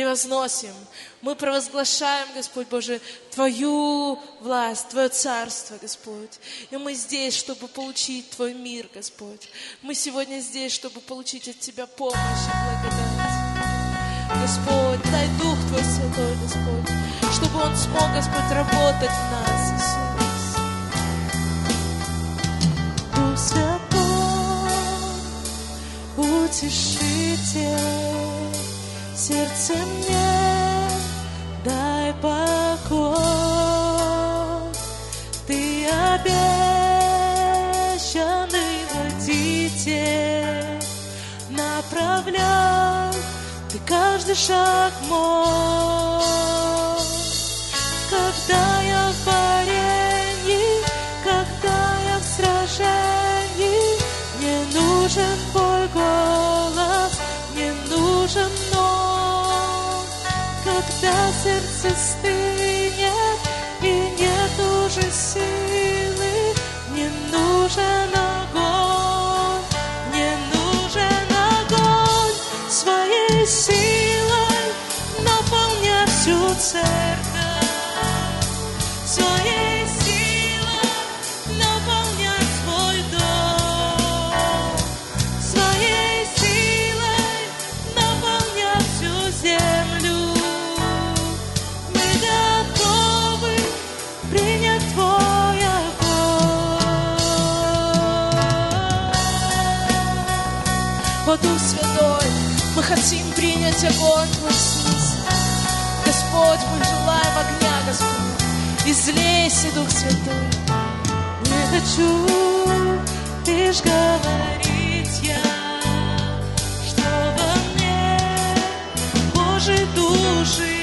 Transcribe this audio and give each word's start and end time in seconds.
превозносим, 0.00 0.72
мы 1.20 1.34
провозглашаем, 1.34 2.26
Господь 2.34 2.68
Боже, 2.68 3.02
Твою 3.32 4.18
власть, 4.40 4.88
Твое 4.88 5.10
царство, 5.10 5.76
Господь. 5.76 6.40
И 6.70 6.76
мы 6.78 6.94
здесь, 6.94 7.36
чтобы 7.36 7.68
получить 7.68 8.30
Твой 8.30 8.54
мир, 8.54 8.88
Господь. 8.94 9.50
Мы 9.82 9.94
сегодня 9.94 10.40
здесь, 10.40 10.72
чтобы 10.72 11.00
получить 11.00 11.48
от 11.48 11.60
Тебя 11.60 11.86
помощь 11.86 12.16
и 12.16 12.50
благодать. 12.64 13.28
Господь, 14.40 15.02
дай 15.12 15.28
Дух 15.38 15.58
Твой 15.68 15.84
Святой, 15.84 16.34
Господь, 16.44 16.88
чтобы 17.34 17.62
Он 17.62 17.76
смог, 17.76 18.10
Господь, 18.14 18.50
работать 18.52 19.10
в 19.10 19.30
нас, 19.32 19.72
Иисус. 19.76 20.56
Дух 23.16 23.38
Святой, 23.38 24.70
утешитель, 26.16 28.09
сердце 29.30 29.74
мне 29.74 30.28
дай 31.64 32.12
покой. 32.14 33.14
Ты 35.46 35.86
обещанный 36.14 36.36
водитель, 38.92 40.82
направляй 41.50 43.14
ты 43.70 43.78
каждый 43.86 44.34
шаг 44.34 44.92
мой. 45.08 45.46
Когда 48.10 48.82
я 48.82 49.12
в 49.12 49.26
варенье, 49.26 50.66
когда 51.22 51.78
я 52.10 52.16
в 52.18 52.24
сражении, 52.36 53.86
мне 54.38 54.58
нужен 54.74 55.36
твой 55.52 55.84
голос, 55.94 57.12
мне 57.54 57.70
нужен. 57.88 58.79
Когда 60.80 61.30
сердце 61.44 61.94
стынет 61.94 63.40
и 63.82 63.92
нет 64.18 64.50
уже 64.58 65.02
силы, 65.10 66.54
мне 66.88 67.10
нужен 67.30 68.10
огонь, 68.14 69.60
мне 70.08 70.30
нужен 70.54 71.28
огонь 71.58 72.34
своей 72.70 73.46
силой 73.46 74.72
наполня 75.22 76.06
всю 76.06 76.54
церковь. 76.54 76.88
Своей 79.04 79.59
хотим 103.00 103.32
принять 103.32 103.82
огонь 103.82 104.28
Твой, 104.28 104.50
Иисус. 104.50 105.16
Господь, 106.04 106.60
мы 106.70 106.84
желаем 106.84 107.38
огня, 107.38 107.72
Господь. 107.86 108.86
Излейся, 108.86 109.72
Дух 109.74 109.88
Святой. 109.90 110.34
Не 111.46 111.78
хочу 111.78 112.26
лишь 113.46 113.80
говорить 113.80 115.20
я, 115.22 115.80
что 116.86 117.02
во 117.38 117.54
мне 117.74 118.18
Божий 119.34 119.86
дух 119.94 120.79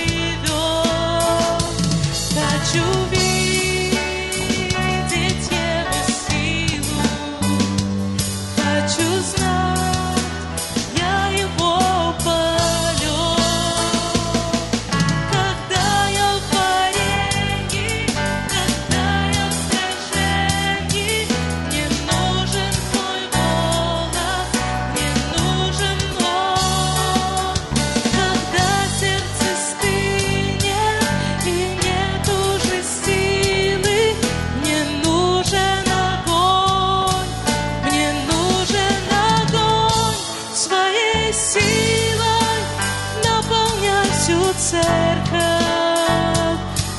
всю 44.28 44.54
церковь 44.58 44.84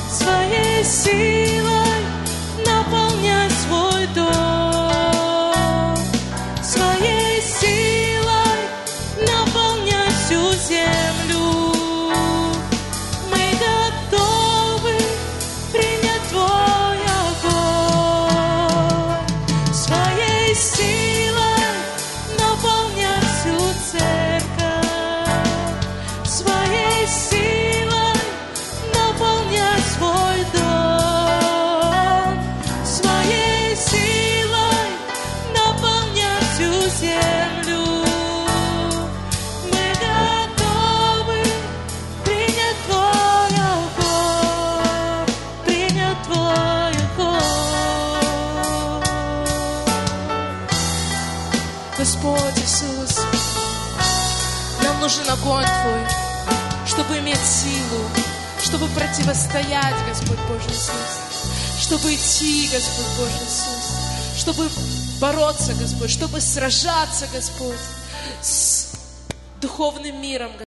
своей 0.09 0.83
силой 0.83 1.58
землю. 36.89 37.81
Мы 39.71 39.85
готовы. 40.05 41.39
Принять 42.25 42.79
твой 42.87 43.53
огонь 43.73 44.59
принять 45.65 46.21
твой 46.23 46.91
огонь 46.91 47.49
Господь 51.97 52.57
Иисус, 52.63 53.25
нам 54.83 54.99
нужен 55.01 55.29
огонь 55.29 55.65
Твой, 55.65 56.05
чтобы 56.87 57.17
иметь 57.19 57.37
силу, 57.39 58.03
чтобы 58.63 58.87
противостоять, 58.87 59.95
Господь 60.07 60.39
Божий 60.47 60.71
Иисус, 60.71 61.19
чтобы 61.81 62.13
идти, 62.15 62.69
Господь 62.71 63.17
Божий 63.17 63.45
Иисус, 63.45 63.88
чтобы 64.39 64.69
бороться, 65.19 65.73
Господь, 65.73 66.09
чтобы 66.09 66.39
сражаться, 66.39 67.27
Господь, 67.33 67.75
с 68.41 68.93
духовным 69.59 70.21
миром, 70.21 70.51